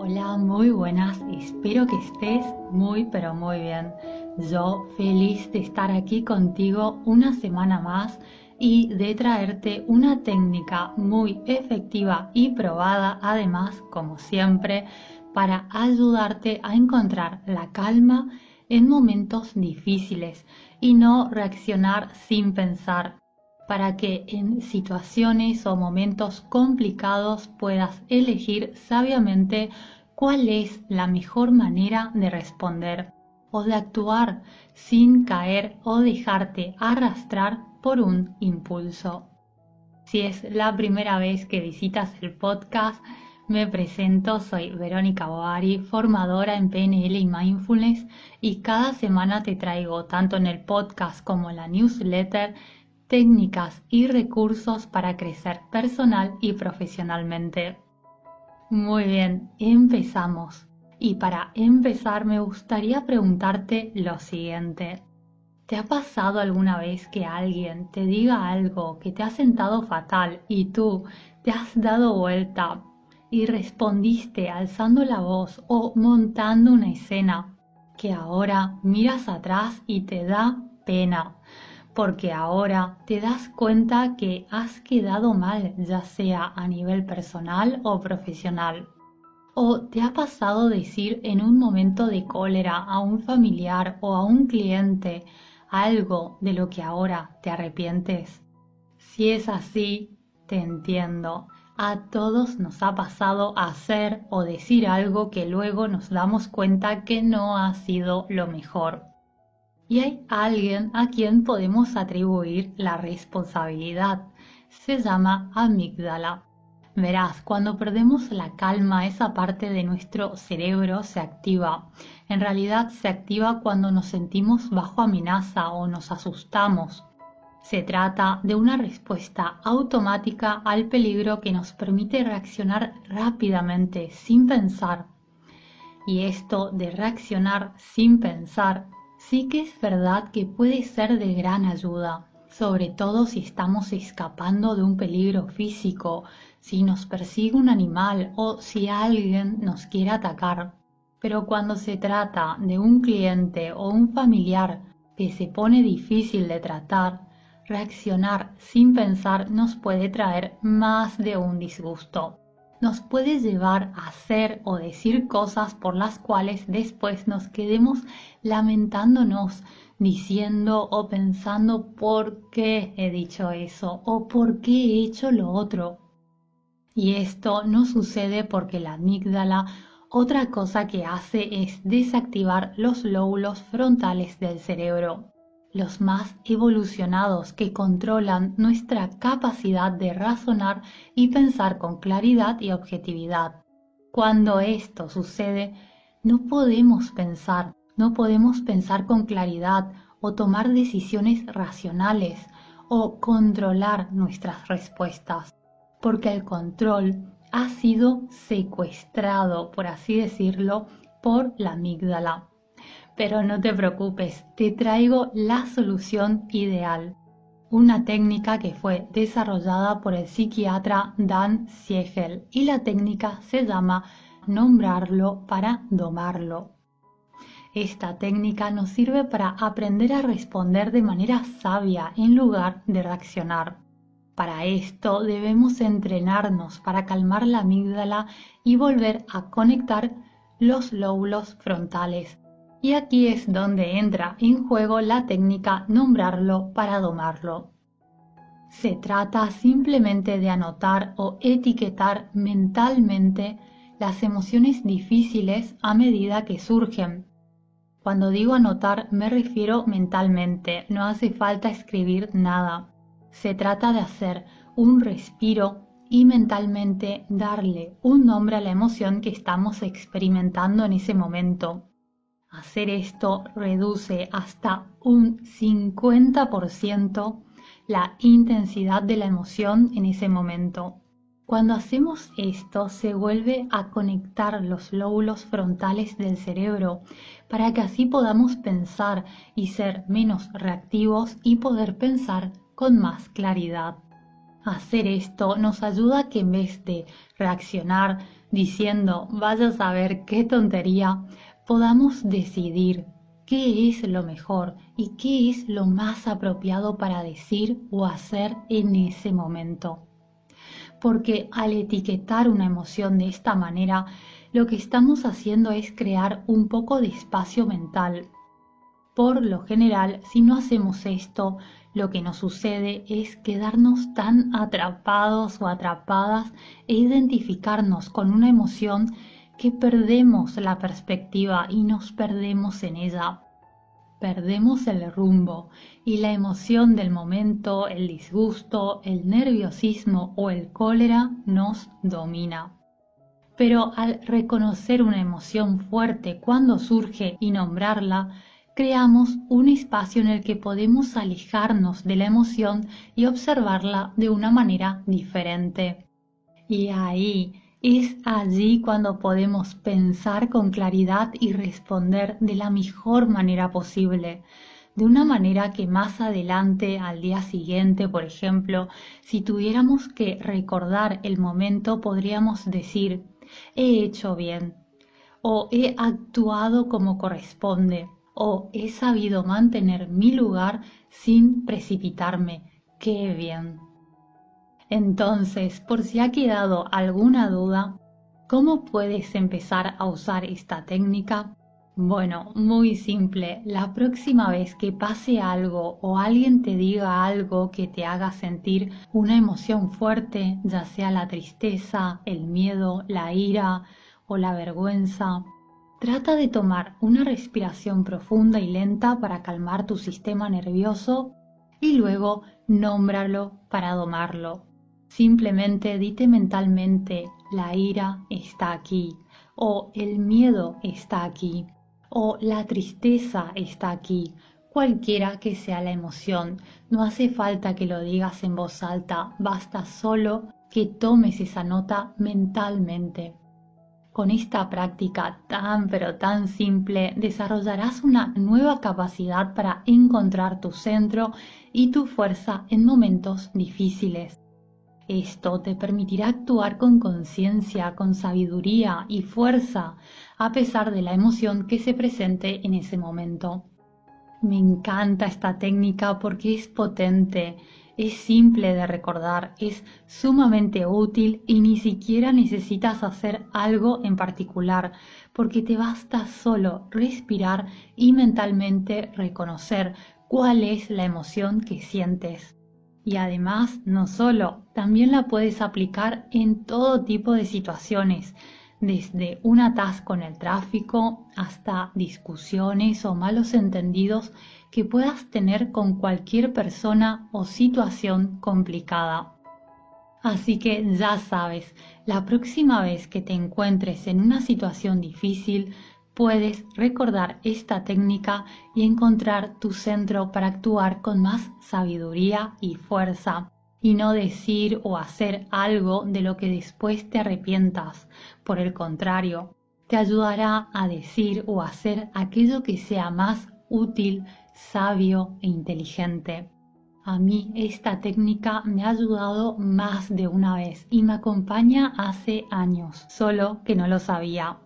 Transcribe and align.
Hola, 0.00 0.36
muy 0.36 0.70
buenas, 0.70 1.20
espero 1.32 1.84
que 1.84 1.96
estés 1.96 2.46
muy 2.70 3.06
pero 3.06 3.34
muy 3.34 3.58
bien. 3.58 3.92
Yo 4.48 4.86
feliz 4.96 5.50
de 5.50 5.58
estar 5.58 5.90
aquí 5.90 6.22
contigo 6.22 7.02
una 7.04 7.32
semana 7.32 7.80
más 7.80 8.20
y 8.60 8.94
de 8.94 9.16
traerte 9.16 9.84
una 9.88 10.22
técnica 10.22 10.92
muy 10.96 11.40
efectiva 11.46 12.30
y 12.32 12.50
probada, 12.50 13.18
además, 13.22 13.82
como 13.90 14.18
siempre, 14.18 14.84
para 15.34 15.66
ayudarte 15.68 16.60
a 16.62 16.76
encontrar 16.76 17.42
la 17.46 17.72
calma 17.72 18.28
en 18.68 18.88
momentos 18.88 19.50
difíciles 19.56 20.46
y 20.80 20.94
no 20.94 21.28
reaccionar 21.28 22.14
sin 22.14 22.54
pensar 22.54 23.16
para 23.68 23.96
que 23.96 24.24
en 24.26 24.62
situaciones 24.62 25.66
o 25.66 25.76
momentos 25.76 26.40
complicados 26.48 27.48
puedas 27.58 28.02
elegir 28.08 28.72
sabiamente 28.74 29.68
cuál 30.14 30.48
es 30.48 30.80
la 30.88 31.06
mejor 31.06 31.52
manera 31.52 32.10
de 32.14 32.30
responder 32.30 33.12
o 33.50 33.62
de 33.62 33.74
actuar 33.74 34.42
sin 34.74 35.24
caer 35.24 35.76
o 35.84 36.00
dejarte 36.00 36.74
arrastrar 36.78 37.58
por 37.82 38.00
un 38.00 38.34
impulso. 38.40 39.28
Si 40.06 40.22
es 40.22 40.42
la 40.50 40.74
primera 40.74 41.18
vez 41.18 41.44
que 41.44 41.60
visitas 41.60 42.10
el 42.22 42.32
podcast, 42.32 43.04
me 43.48 43.66
presento, 43.66 44.40
soy 44.40 44.70
Verónica 44.70 45.26
Boari, 45.26 45.78
formadora 45.78 46.56
en 46.56 46.68
PNL 46.68 47.16
y 47.16 47.26
Mindfulness 47.26 48.06
y 48.42 48.60
cada 48.60 48.92
semana 48.92 49.42
te 49.42 49.56
traigo, 49.56 50.04
tanto 50.04 50.36
en 50.36 50.46
el 50.46 50.60
podcast 50.64 51.24
como 51.24 51.48
en 51.48 51.56
la 51.56 51.66
newsletter, 51.66 52.54
técnicas 53.08 53.82
y 53.88 54.06
recursos 54.06 54.86
para 54.86 55.16
crecer 55.16 55.60
personal 55.72 56.34
y 56.40 56.52
profesionalmente. 56.52 57.78
Muy 58.70 59.04
bien, 59.04 59.50
empezamos. 59.58 60.66
Y 61.00 61.14
para 61.14 61.52
empezar 61.54 62.24
me 62.24 62.38
gustaría 62.38 63.06
preguntarte 63.06 63.92
lo 63.94 64.18
siguiente. 64.18 65.02
¿Te 65.66 65.76
ha 65.76 65.84
pasado 65.84 66.40
alguna 66.40 66.78
vez 66.78 67.08
que 67.08 67.24
alguien 67.24 67.90
te 67.90 68.04
diga 68.04 68.48
algo 68.48 68.98
que 68.98 69.12
te 69.12 69.22
ha 69.22 69.30
sentado 69.30 69.82
fatal 69.82 70.40
y 70.48 70.66
tú 70.66 71.04
te 71.42 71.50
has 71.50 71.78
dado 71.80 72.16
vuelta 72.16 72.82
y 73.30 73.46
respondiste 73.46 74.48
alzando 74.48 75.04
la 75.04 75.20
voz 75.20 75.62
o 75.68 75.92
montando 75.94 76.72
una 76.72 76.90
escena 76.90 77.54
que 77.96 78.12
ahora 78.12 78.78
miras 78.82 79.28
atrás 79.28 79.82
y 79.86 80.02
te 80.02 80.24
da 80.24 80.62
pena? 80.86 81.36
Porque 81.98 82.32
ahora 82.32 82.96
te 83.06 83.20
das 83.20 83.48
cuenta 83.48 84.14
que 84.16 84.46
has 84.52 84.80
quedado 84.82 85.34
mal, 85.34 85.74
ya 85.78 86.02
sea 86.02 86.52
a 86.54 86.68
nivel 86.68 87.04
personal 87.04 87.80
o 87.82 87.98
profesional. 87.98 88.86
¿O 89.54 89.80
te 89.80 90.00
ha 90.00 90.12
pasado 90.12 90.68
decir 90.68 91.20
en 91.24 91.42
un 91.42 91.58
momento 91.58 92.06
de 92.06 92.24
cólera 92.24 92.76
a 92.76 93.00
un 93.00 93.18
familiar 93.18 93.98
o 94.00 94.14
a 94.14 94.24
un 94.24 94.46
cliente 94.46 95.24
algo 95.70 96.38
de 96.40 96.52
lo 96.52 96.70
que 96.70 96.84
ahora 96.84 97.36
te 97.42 97.50
arrepientes? 97.50 98.44
Si 98.98 99.30
es 99.30 99.48
así, 99.48 100.16
te 100.46 100.54
entiendo. 100.54 101.48
A 101.76 102.04
todos 102.12 102.60
nos 102.60 102.80
ha 102.80 102.94
pasado 102.94 103.58
hacer 103.58 104.22
o 104.30 104.44
decir 104.44 104.86
algo 104.86 105.30
que 105.30 105.46
luego 105.46 105.88
nos 105.88 106.10
damos 106.10 106.46
cuenta 106.46 107.02
que 107.02 107.24
no 107.24 107.56
ha 107.56 107.74
sido 107.74 108.26
lo 108.28 108.46
mejor 108.46 109.17
y 109.88 110.00
hay 110.00 110.24
alguien 110.28 110.90
a 110.92 111.08
quien 111.08 111.44
podemos 111.44 111.96
atribuir 111.96 112.74
la 112.76 112.98
responsabilidad. 112.98 114.26
Se 114.68 114.98
llama 114.98 115.50
amígdala. 115.54 116.42
Verás, 116.94 117.40
cuando 117.42 117.78
perdemos 117.78 118.30
la 118.30 118.54
calma, 118.56 119.06
esa 119.06 119.32
parte 119.32 119.70
de 119.70 119.84
nuestro 119.84 120.36
cerebro 120.36 121.02
se 121.04 121.20
activa. 121.20 121.88
En 122.28 122.40
realidad 122.40 122.90
se 122.90 123.08
activa 123.08 123.60
cuando 123.60 123.90
nos 123.90 124.06
sentimos 124.06 124.68
bajo 124.68 125.02
amenaza 125.02 125.70
o 125.70 125.86
nos 125.86 126.12
asustamos. 126.12 127.04
Se 127.62 127.82
trata 127.82 128.40
de 128.42 128.54
una 128.54 128.76
respuesta 128.76 129.60
automática 129.64 130.60
al 130.64 130.86
peligro 130.86 131.40
que 131.40 131.52
nos 131.52 131.72
permite 131.72 132.24
reaccionar 132.24 132.94
rápidamente, 133.08 134.10
sin 134.10 134.46
pensar. 134.46 135.06
Y 136.06 136.24
esto 136.24 136.70
de 136.72 136.90
reaccionar 136.90 137.72
sin 137.76 138.18
pensar 138.20 138.86
sí 139.18 139.48
que 139.48 139.60
es 139.62 139.80
verdad 139.80 140.30
que 140.30 140.46
puede 140.46 140.82
ser 140.84 141.18
de 141.18 141.34
gran 141.34 141.64
ayuda, 141.64 142.26
sobre 142.48 142.88
todo 142.88 143.26
si 143.26 143.40
estamos 143.40 143.92
escapando 143.92 144.74
de 144.74 144.82
un 144.82 144.96
peligro 144.96 145.48
físico, 145.48 146.24
si 146.60 146.82
nos 146.82 147.04
persigue 147.04 147.56
un 147.56 147.68
animal 147.68 148.32
o 148.36 148.60
si 148.60 148.88
alguien 148.88 149.58
nos 149.60 149.86
quiere 149.86 150.10
atacar. 150.10 150.72
Pero 151.20 151.46
cuando 151.46 151.76
se 151.76 151.96
trata 151.96 152.56
de 152.60 152.78
un 152.78 153.00
cliente 153.00 153.72
o 153.72 153.90
un 153.90 154.12
familiar 154.14 154.80
que 155.16 155.32
se 155.32 155.48
pone 155.48 155.82
difícil 155.82 156.46
de 156.46 156.60
tratar, 156.60 157.20
reaccionar 157.66 158.54
sin 158.56 158.94
pensar 158.94 159.50
nos 159.50 159.74
puede 159.76 160.08
traer 160.08 160.56
más 160.62 161.18
de 161.18 161.36
un 161.36 161.58
disgusto 161.58 162.38
nos 162.80 163.00
puede 163.00 163.40
llevar 163.40 163.92
a 163.96 164.08
hacer 164.08 164.60
o 164.64 164.76
decir 164.76 165.28
cosas 165.28 165.74
por 165.74 165.96
las 165.96 166.18
cuales 166.18 166.64
después 166.66 167.26
nos 167.26 167.48
quedemos 167.48 168.00
lamentándonos, 168.42 169.62
diciendo 169.98 170.88
o 170.90 171.08
pensando 171.08 171.86
por 171.96 172.50
qué 172.50 172.92
he 172.96 173.10
dicho 173.10 173.50
eso 173.50 174.02
o 174.04 174.28
por 174.28 174.60
qué 174.60 174.72
he 174.72 175.04
hecho 175.04 175.30
lo 175.30 175.50
otro. 175.50 175.98
Y 176.94 177.14
esto 177.14 177.64
no 177.64 177.84
sucede 177.84 178.44
porque 178.44 178.80
la 178.80 178.94
amígdala 178.94 179.66
otra 180.10 180.50
cosa 180.50 180.86
que 180.86 181.04
hace 181.04 181.62
es 181.62 181.80
desactivar 181.84 182.72
los 182.76 183.04
lóbulos 183.04 183.62
frontales 183.62 184.40
del 184.40 184.58
cerebro 184.58 185.32
los 185.72 186.00
más 186.00 186.34
evolucionados 186.44 187.52
que 187.52 187.72
controlan 187.72 188.54
nuestra 188.56 189.10
capacidad 189.18 189.92
de 189.92 190.14
razonar 190.14 190.82
y 191.14 191.28
pensar 191.28 191.78
con 191.78 191.98
claridad 191.98 192.60
y 192.60 192.72
objetividad. 192.72 193.62
Cuando 194.12 194.60
esto 194.60 195.08
sucede, 195.08 195.74
no 196.22 196.46
podemos 196.46 197.12
pensar, 197.12 197.74
no 197.96 198.14
podemos 198.14 198.62
pensar 198.62 199.06
con 199.06 199.26
claridad 199.26 199.92
o 200.20 200.34
tomar 200.34 200.72
decisiones 200.72 201.46
racionales 201.46 202.40
o 202.88 203.20
controlar 203.20 204.12
nuestras 204.12 204.66
respuestas, 204.68 205.54
porque 206.00 206.32
el 206.32 206.44
control 206.44 207.24
ha 207.52 207.68
sido 207.68 208.22
secuestrado, 208.30 209.70
por 209.70 209.86
así 209.86 210.16
decirlo, 210.20 210.86
por 211.22 211.54
la 211.58 211.72
amígdala. 211.72 212.48
Pero 213.18 213.42
no 213.42 213.60
te 213.60 213.74
preocupes, 213.74 214.46
te 214.54 214.70
traigo 214.70 215.32
la 215.34 215.66
solución 215.66 216.44
ideal. 216.50 217.16
Una 217.68 218.04
técnica 218.04 218.60
que 218.60 218.74
fue 218.74 219.08
desarrollada 219.10 220.00
por 220.00 220.14
el 220.14 220.28
psiquiatra 220.28 221.14
Dan 221.18 221.68
Siegel 221.68 222.46
y 222.52 222.64
la 222.64 222.84
técnica 222.84 223.40
se 223.42 223.66
llama 223.66 224.04
nombrarlo 224.46 225.44
para 225.48 225.82
domarlo. 225.90 226.76
Esta 227.74 228.18
técnica 228.18 228.70
nos 228.70 228.90
sirve 228.90 229.24
para 229.24 229.48
aprender 229.48 230.12
a 230.12 230.22
responder 230.22 230.92
de 230.92 231.02
manera 231.02 231.42
sabia 231.60 232.12
en 232.16 232.36
lugar 232.36 232.84
de 232.86 233.02
reaccionar. 233.02 233.78
Para 234.36 234.64
esto 234.64 235.24
debemos 235.24 235.80
entrenarnos 235.80 236.78
para 236.78 237.04
calmar 237.04 237.48
la 237.48 237.58
amígdala 237.58 238.28
y 238.62 238.76
volver 238.76 239.26
a 239.28 239.50
conectar 239.50 240.12
los 240.60 240.92
lóbulos 240.92 241.56
frontales 241.56 242.38
y 242.80 242.92
aquí 242.92 243.28
es 243.28 243.52
donde 243.52 243.98
entra 243.98 244.36
en 244.38 244.66
juego 244.66 245.00
la 245.00 245.26
técnica 245.26 245.84
nombrarlo 245.88 246.72
para 246.72 247.00
domarlo. 247.00 247.72
Se 248.70 248.96
trata 248.96 249.50
simplemente 249.50 250.38
de 250.38 250.50
anotar 250.50 251.14
o 251.16 251.38
etiquetar 251.40 252.30
mentalmente 252.34 253.58
las 253.98 254.22
emociones 254.22 254.84
difíciles 254.84 255.74
a 255.82 255.94
medida 255.94 256.44
que 256.44 256.58
surgen. 256.58 257.26
Cuando 258.02 258.30
digo 258.30 258.54
anotar 258.54 259.08
me 259.10 259.28
refiero 259.28 259.84
mentalmente, 259.86 260.86
no 260.88 261.04
hace 261.04 261.30
falta 261.30 261.70
escribir 261.70 262.30
nada. 262.32 262.90
Se 263.30 263.54
trata 263.54 263.92
de 263.92 264.00
hacer 264.00 264.44
un 264.76 265.00
respiro 265.00 265.88
y 266.08 266.24
mentalmente 266.24 267.26
darle 267.28 267.96
un 268.02 268.24
nombre 268.24 268.56
a 268.56 268.60
la 268.60 268.70
emoción 268.70 269.20
que 269.20 269.30
estamos 269.30 269.82
experimentando 269.82 270.84
en 270.84 270.92
ese 270.94 271.14
momento. 271.14 271.87
Hacer 272.50 272.88
esto 272.88 273.44
reduce 273.54 274.30
hasta 274.32 274.86
un 275.00 275.38
50% 275.38 277.42
la 277.86 278.16
intensidad 278.20 279.02
de 279.02 279.18
la 279.18 279.26
emoción 279.26 279.90
en 279.94 280.06
ese 280.06 280.30
momento. 280.30 280.96
Cuando 281.44 281.74
hacemos 281.74 282.32
esto 282.38 282.88
se 282.88 283.12
vuelve 283.12 283.68
a 283.70 283.90
conectar 283.90 284.62
los 284.62 284.94
lóbulos 284.94 285.44
frontales 285.44 286.16
del 286.16 286.38
cerebro 286.38 287.02
para 287.50 287.74
que 287.74 287.82
así 287.82 288.06
podamos 288.06 288.56
pensar 288.56 289.26
y 289.54 289.68
ser 289.68 290.04
menos 290.08 290.50
reactivos 290.54 291.36
y 291.42 291.56
poder 291.56 291.98
pensar 291.98 292.52
con 292.74 292.98
más 292.98 293.28
claridad. 293.28 293.96
Hacer 294.64 295.06
esto 295.06 295.56
nos 295.56 295.82
ayuda 295.82 296.18
a 296.18 296.28
que 296.28 296.40
en 296.40 296.52
vez 296.52 296.84
de 296.84 297.06
reaccionar 297.38 298.18
diciendo 298.50 299.26
vaya 299.30 299.68
a 299.68 299.72
saber 299.72 300.24
qué 300.26 300.44
tontería, 300.44 301.22
podamos 301.68 302.26
decidir 302.26 303.04
qué 303.44 303.90
es 303.90 304.08
lo 304.08 304.22
mejor 304.22 304.76
y 304.96 305.10
qué 305.18 305.50
es 305.50 305.68
lo 305.68 305.84
más 305.84 306.26
apropiado 306.26 306.96
para 306.96 307.22
decir 307.22 307.78
o 307.90 308.06
hacer 308.06 308.56
en 308.70 308.96
ese 308.96 309.34
momento. 309.34 310.08
Porque 310.98 311.50
al 311.52 311.72
etiquetar 311.72 312.48
una 312.48 312.64
emoción 312.64 313.18
de 313.18 313.28
esta 313.28 313.54
manera, 313.54 314.06
lo 314.54 314.66
que 314.66 314.76
estamos 314.76 315.26
haciendo 315.26 315.70
es 315.70 315.92
crear 315.92 316.42
un 316.46 316.68
poco 316.68 317.02
de 317.02 317.08
espacio 317.08 317.66
mental. 317.66 318.30
Por 319.14 319.44
lo 319.44 319.66
general, 319.66 320.20
si 320.32 320.40
no 320.40 320.56
hacemos 320.56 321.04
esto, 321.04 321.58
lo 321.92 322.08
que 322.08 322.22
nos 322.22 322.38
sucede 322.38 323.04
es 323.10 323.36
quedarnos 323.36 324.14
tan 324.14 324.56
atrapados 324.56 325.60
o 325.60 325.66
atrapadas 325.66 326.50
e 326.86 326.94
identificarnos 326.94 328.08
con 328.08 328.32
una 328.32 328.48
emoción 328.48 329.14
que 329.58 329.72
perdemos 329.72 330.56
la 330.56 330.78
perspectiva 330.78 331.66
y 331.68 331.82
nos 331.82 332.12
perdemos 332.12 332.82
en 332.84 332.96
ella. 332.96 333.40
Perdemos 334.20 334.86
el 334.86 335.12
rumbo 335.12 335.68
y 336.04 336.18
la 336.18 336.32
emoción 336.32 336.96
del 336.96 337.10
momento, 337.10 337.88
el 337.88 338.06
disgusto, 338.08 339.00
el 339.04 339.28
nerviosismo 339.28 340.32
o 340.36 340.50
el 340.50 340.72
cólera 340.72 341.30
nos 341.44 341.90
domina. 342.02 342.72
Pero 343.56 343.92
al 343.96 344.20
reconocer 344.24 345.02
una 345.02 345.20
emoción 345.20 345.80
fuerte 345.80 346.40
cuando 346.40 346.78
surge 346.78 347.36
y 347.40 347.50
nombrarla, 347.50 348.30
creamos 348.76 349.36
un 349.48 349.68
espacio 349.68 350.22
en 350.22 350.28
el 350.28 350.44
que 350.44 350.54
podemos 350.54 351.16
alejarnos 351.16 352.04
de 352.04 352.14
la 352.14 352.26
emoción 352.26 352.86
y 353.16 353.26
observarla 353.26 354.12
de 354.16 354.30
una 354.30 354.52
manera 354.52 355.02
diferente. 355.06 356.06
Y 356.68 356.88
ahí 356.88 357.54
es 357.82 358.16
allí 358.24 358.80
cuando 358.80 359.18
podemos 359.20 359.74
pensar 359.76 360.48
con 360.48 360.70
claridad 360.70 361.32
y 361.38 361.52
responder 361.52 362.36
de 362.40 362.56
la 362.56 362.70
mejor 362.70 363.28
manera 363.28 363.70
posible, 363.70 364.42
de 364.96 365.04
una 365.04 365.24
manera 365.24 365.72
que 365.72 365.86
más 365.86 366.20
adelante, 366.20 366.98
al 366.98 367.20
día 367.20 367.40
siguiente, 367.40 368.08
por 368.08 368.24
ejemplo, 368.24 368.88
si 369.20 369.42
tuviéramos 369.42 370.08
que 370.08 370.38
recordar 370.40 371.20
el 371.22 371.38
momento, 371.38 372.00
podríamos 372.00 372.64
decir, 372.68 373.22
he 373.76 374.02
hecho 374.02 374.34
bien, 374.34 374.74
o 375.40 375.68
he 375.70 375.94
actuado 375.98 376.88
como 376.88 377.16
corresponde, 377.16 378.08
o 378.34 378.70
he 378.72 378.88
sabido 378.88 379.44
mantener 379.44 380.08
mi 380.08 380.32
lugar 380.32 380.82
sin 381.10 381.64
precipitarme, 381.64 382.82
qué 382.98 383.34
bien. 383.34 383.87
Entonces, 384.90 385.80
por 385.80 386.02
si 386.02 386.18
ha 386.18 386.32
quedado 386.32 386.86
alguna 386.92 387.50
duda, 387.50 387.98
¿cómo 388.48 388.86
puedes 388.86 389.34
empezar 389.34 389.94
a 389.98 390.06
usar 390.06 390.44
esta 390.44 390.86
técnica? 390.86 391.54
Bueno, 391.94 392.52
muy 392.54 392.94
simple. 392.94 393.60
La 393.66 393.92
próxima 393.92 394.50
vez 394.50 394.74
que 394.76 394.92
pase 394.92 395.40
algo 395.40 395.98
o 396.00 396.16
alguien 396.16 396.62
te 396.62 396.76
diga 396.76 397.26
algo 397.26 397.70
que 397.70 397.88
te 397.88 398.06
haga 398.06 398.30
sentir 398.30 398.92
una 399.12 399.36
emoción 399.36 399.90
fuerte, 399.90 400.58
ya 400.64 400.84
sea 400.84 401.10
la 401.10 401.26
tristeza, 401.28 402.20
el 402.24 402.46
miedo, 402.46 403.02
la 403.08 403.34
ira 403.34 403.82
o 404.26 404.36
la 404.36 404.54
vergüenza, 404.54 405.44
trata 406.00 406.36
de 406.36 406.48
tomar 406.48 406.94
una 407.00 407.24
respiración 407.24 408.04
profunda 408.04 408.60
y 408.60 408.70
lenta 408.70 409.18
para 409.20 409.42
calmar 409.42 409.84
tu 409.84 409.98
sistema 409.98 410.48
nervioso 410.48 411.32
y 411.80 411.94
luego 411.94 412.42
nómbralo 412.68 413.52
para 413.68 413.94
domarlo. 413.94 414.67
Simplemente 415.08 415.98
dite 415.98 416.28
mentalmente, 416.28 417.30
la 417.50 417.74
ira 417.74 418.24
está 418.30 418.72
aquí, 418.72 419.16
o 419.56 419.90
el 419.94 420.18
miedo 420.18 420.76
está 420.82 421.24
aquí, 421.24 421.66
o 422.10 422.36
la 422.40 422.66
tristeza 422.66 423.52
está 423.54 423.90
aquí, 423.90 424.34
cualquiera 424.70 425.40
que 425.40 425.54
sea 425.54 425.80
la 425.80 425.90
emoción. 425.90 426.58
No 426.90 427.02
hace 427.02 427.30
falta 427.30 427.74
que 427.74 427.86
lo 427.86 428.00
digas 428.00 428.44
en 428.44 428.54
voz 428.54 428.82
alta, 428.82 429.34
basta 429.38 429.84
solo 429.84 430.48
que 430.70 430.86
tomes 430.86 431.40
esa 431.40 431.64
nota 431.64 432.14
mentalmente. 432.18 433.34
Con 434.12 434.30
esta 434.30 434.68
práctica 434.68 435.40
tan 435.48 435.88
pero 435.88 436.16
tan 436.16 436.48
simple 436.48 437.14
desarrollarás 437.16 438.04
una 438.04 438.28
nueva 438.36 438.80
capacidad 438.80 439.54
para 439.54 439.82
encontrar 439.86 440.60
tu 440.60 440.72
centro 440.72 441.32
y 441.72 441.90
tu 441.90 442.06
fuerza 442.06 442.64
en 442.68 442.84
momentos 442.84 443.50
difíciles. 443.54 444.47
Esto 445.08 445.62
te 445.62 445.74
permitirá 445.74 446.28
actuar 446.28 446.76
con 446.76 447.00
conciencia, 447.00 447.96
con 447.96 448.14
sabiduría 448.14 449.06
y 449.08 449.22
fuerza, 449.22 449.96
a 450.36 450.52
pesar 450.52 450.90
de 450.90 451.00
la 451.00 451.14
emoción 451.14 451.66
que 451.66 451.78
se 451.78 451.94
presente 451.94 452.60
en 452.66 452.74
ese 452.74 452.98
momento. 452.98 453.64
Me 454.42 454.58
encanta 454.58 455.24
esta 455.24 455.58
técnica 455.58 456.18
porque 456.18 456.54
es 456.54 456.68
potente, 456.68 457.56
es 457.96 458.18
simple 458.18 458.74
de 458.74 458.86
recordar, 458.86 459.54
es 459.58 459.82
sumamente 460.06 460.84
útil 460.84 461.42
y 461.46 461.62
ni 461.62 461.78
siquiera 461.78 462.30
necesitas 462.30 463.02
hacer 463.02 463.46
algo 463.54 464.04
en 464.04 464.14
particular, 464.14 464.92
porque 465.32 465.62
te 465.62 465.78
basta 465.78 466.26
solo 466.26 466.86
respirar 466.90 467.64
y 467.96 468.12
mentalmente 468.12 469.10
reconocer 469.16 469.94
cuál 470.28 470.62
es 470.64 470.90
la 470.90 471.06
emoción 471.06 471.62
que 471.62 471.80
sientes 471.80 472.57
y 473.08 473.16
además 473.16 473.80
no 473.86 474.06
solo, 474.06 474.64
también 474.74 475.12
la 475.12 475.28
puedes 475.28 475.62
aplicar 475.62 476.28
en 476.30 476.66
todo 476.66 477.06
tipo 477.06 477.32
de 477.32 477.46
situaciones, 477.46 478.34
desde 478.82 479.40
un 479.42 479.60
atasco 479.60 480.12
en 480.12 480.20
el 480.20 480.36
tráfico 480.36 481.26
hasta 481.34 481.90
discusiones 481.94 483.06
o 483.06 483.14
malos 483.14 483.54
entendidos 483.54 484.30
que 484.70 484.84
puedas 484.84 485.30
tener 485.30 485.72
con 485.72 485.98
cualquier 485.98 486.52
persona 486.52 487.30
o 487.32 487.46
situación 487.46 488.40
complicada. 488.40 489.32
Así 490.22 490.58
que 490.58 490.94
ya 490.94 491.16
sabes, 491.16 491.74
la 492.04 492.26
próxima 492.26 492.82
vez 492.82 493.08
que 493.08 493.22
te 493.22 493.32
encuentres 493.32 494.06
en 494.06 494.20
una 494.20 494.42
situación 494.42 495.00
difícil, 495.00 495.74
puedes 496.18 496.64
recordar 496.74 497.38
esta 497.44 497.84
técnica 497.84 498.44
y 498.74 498.82
encontrar 498.82 499.54
tu 499.60 499.72
centro 499.72 500.32
para 500.32 500.48
actuar 500.48 501.00
con 501.00 501.22
más 501.22 501.52
sabiduría 501.60 502.56
y 502.60 502.74
fuerza 502.74 503.52
y 503.80 503.94
no 503.94 504.12
decir 504.12 504.80
o 504.82 504.96
hacer 504.96 505.46
algo 505.52 506.02
de 506.04 506.22
lo 506.22 506.36
que 506.36 506.50
después 506.50 507.08
te 507.08 507.20
arrepientas. 507.20 508.08
Por 508.42 508.58
el 508.58 508.74
contrario, 508.74 509.54
te 509.86 509.96
ayudará 509.96 510.68
a 510.72 510.88
decir 510.88 511.44
o 511.46 511.62
hacer 511.62 512.08
aquello 512.14 512.64
que 512.64 512.78
sea 512.78 513.12
más 513.12 513.46
útil, 513.70 514.24
sabio 514.54 515.38
e 515.40 515.46
inteligente. 515.46 516.50
A 517.04 517.20
mí 517.20 517.52
esta 517.54 518.00
técnica 518.00 518.62
me 518.64 518.82
ha 518.82 518.88
ayudado 518.88 519.56
más 519.56 520.08
de 520.08 520.26
una 520.26 520.56
vez 520.56 520.84
y 520.90 521.04
me 521.04 521.12
acompaña 521.12 521.94
hace 521.96 522.44
años, 522.50 523.06
solo 523.08 523.62
que 523.62 523.76
no 523.76 523.86
lo 523.86 524.00
sabía. 524.00 524.58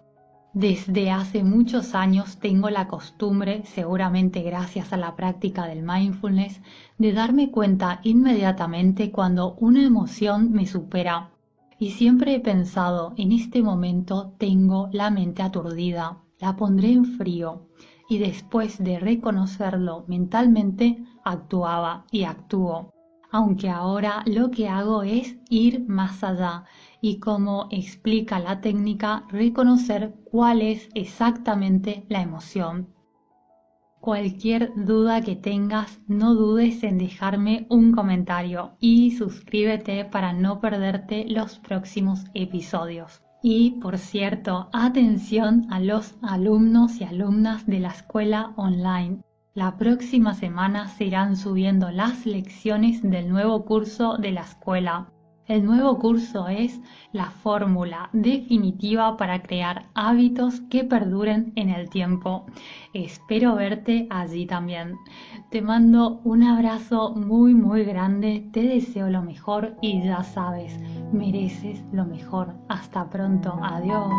Desde 0.54 1.10
hace 1.10 1.42
muchos 1.44 1.94
años 1.94 2.36
tengo 2.36 2.68
la 2.68 2.86
costumbre, 2.86 3.62
seguramente 3.64 4.42
gracias 4.42 4.92
a 4.92 4.98
la 4.98 5.16
práctica 5.16 5.66
del 5.66 5.82
mindfulness, 5.82 6.60
de 6.98 7.14
darme 7.14 7.50
cuenta 7.50 8.00
inmediatamente 8.02 9.10
cuando 9.10 9.54
una 9.54 9.82
emoción 9.82 10.52
me 10.52 10.66
supera. 10.66 11.30
Y 11.78 11.92
siempre 11.92 12.34
he 12.34 12.40
pensado, 12.40 13.14
en 13.16 13.32
este 13.32 13.62
momento 13.62 14.34
tengo 14.36 14.90
la 14.92 15.10
mente 15.10 15.42
aturdida, 15.42 16.18
la 16.38 16.54
pondré 16.54 16.92
en 16.92 17.06
frío. 17.06 17.62
Y 18.10 18.18
después 18.18 18.76
de 18.76 19.00
reconocerlo 19.00 20.04
mentalmente, 20.06 21.02
actuaba 21.24 22.04
y 22.10 22.24
actúo. 22.24 22.92
Aunque 23.34 23.70
ahora 23.70 24.22
lo 24.26 24.50
que 24.50 24.68
hago 24.68 25.02
es 25.02 25.36
ir 25.48 25.88
más 25.88 26.22
allá 26.22 26.64
y 27.00 27.18
como 27.18 27.66
explica 27.70 28.38
la 28.38 28.60
técnica, 28.60 29.24
reconocer 29.30 30.14
cuál 30.30 30.60
es 30.60 30.90
exactamente 30.94 32.04
la 32.10 32.20
emoción. 32.20 32.88
Cualquier 34.00 34.74
duda 34.76 35.22
que 35.22 35.34
tengas, 35.34 35.98
no 36.06 36.34
dudes 36.34 36.82
en 36.84 36.98
dejarme 36.98 37.66
un 37.70 37.92
comentario 37.92 38.72
y 38.80 39.12
suscríbete 39.12 40.04
para 40.04 40.34
no 40.34 40.60
perderte 40.60 41.24
los 41.26 41.58
próximos 41.58 42.26
episodios. 42.34 43.22
Y 43.42 43.80
por 43.80 43.96
cierto, 43.96 44.68
atención 44.74 45.66
a 45.70 45.80
los 45.80 46.16
alumnos 46.20 47.00
y 47.00 47.04
alumnas 47.04 47.64
de 47.66 47.80
la 47.80 47.88
escuela 47.88 48.52
online. 48.56 49.22
La 49.54 49.76
próxima 49.76 50.32
semana 50.32 50.88
se 50.88 51.04
irán 51.04 51.36
subiendo 51.36 51.90
las 51.90 52.24
lecciones 52.24 53.02
del 53.02 53.28
nuevo 53.28 53.66
curso 53.66 54.16
de 54.16 54.32
la 54.32 54.40
escuela 54.40 55.08
El 55.46 55.66
nuevo 55.66 55.98
curso 55.98 56.48
es 56.48 56.80
la 57.12 57.26
fórmula 57.26 58.08
definitiva 58.14 59.18
para 59.18 59.42
crear 59.42 59.90
hábitos 59.92 60.62
que 60.70 60.84
perduren 60.84 61.52
en 61.56 61.68
el 61.68 61.90
tiempo. 61.90 62.46
Espero 62.94 63.56
verte 63.56 64.06
allí 64.08 64.46
también. 64.46 64.94
Te 65.50 65.60
mando 65.60 66.22
un 66.24 66.44
abrazo 66.44 67.14
muy 67.14 67.52
muy 67.52 67.84
grande, 67.84 68.48
te 68.52 68.62
deseo 68.62 69.10
lo 69.10 69.20
mejor 69.20 69.76
y 69.82 70.02
ya 70.02 70.22
sabes, 70.22 70.78
mereces 71.12 71.84
lo 71.92 72.06
mejor. 72.06 72.54
Hasta 72.70 73.10
pronto, 73.10 73.58
adiós. 73.62 74.14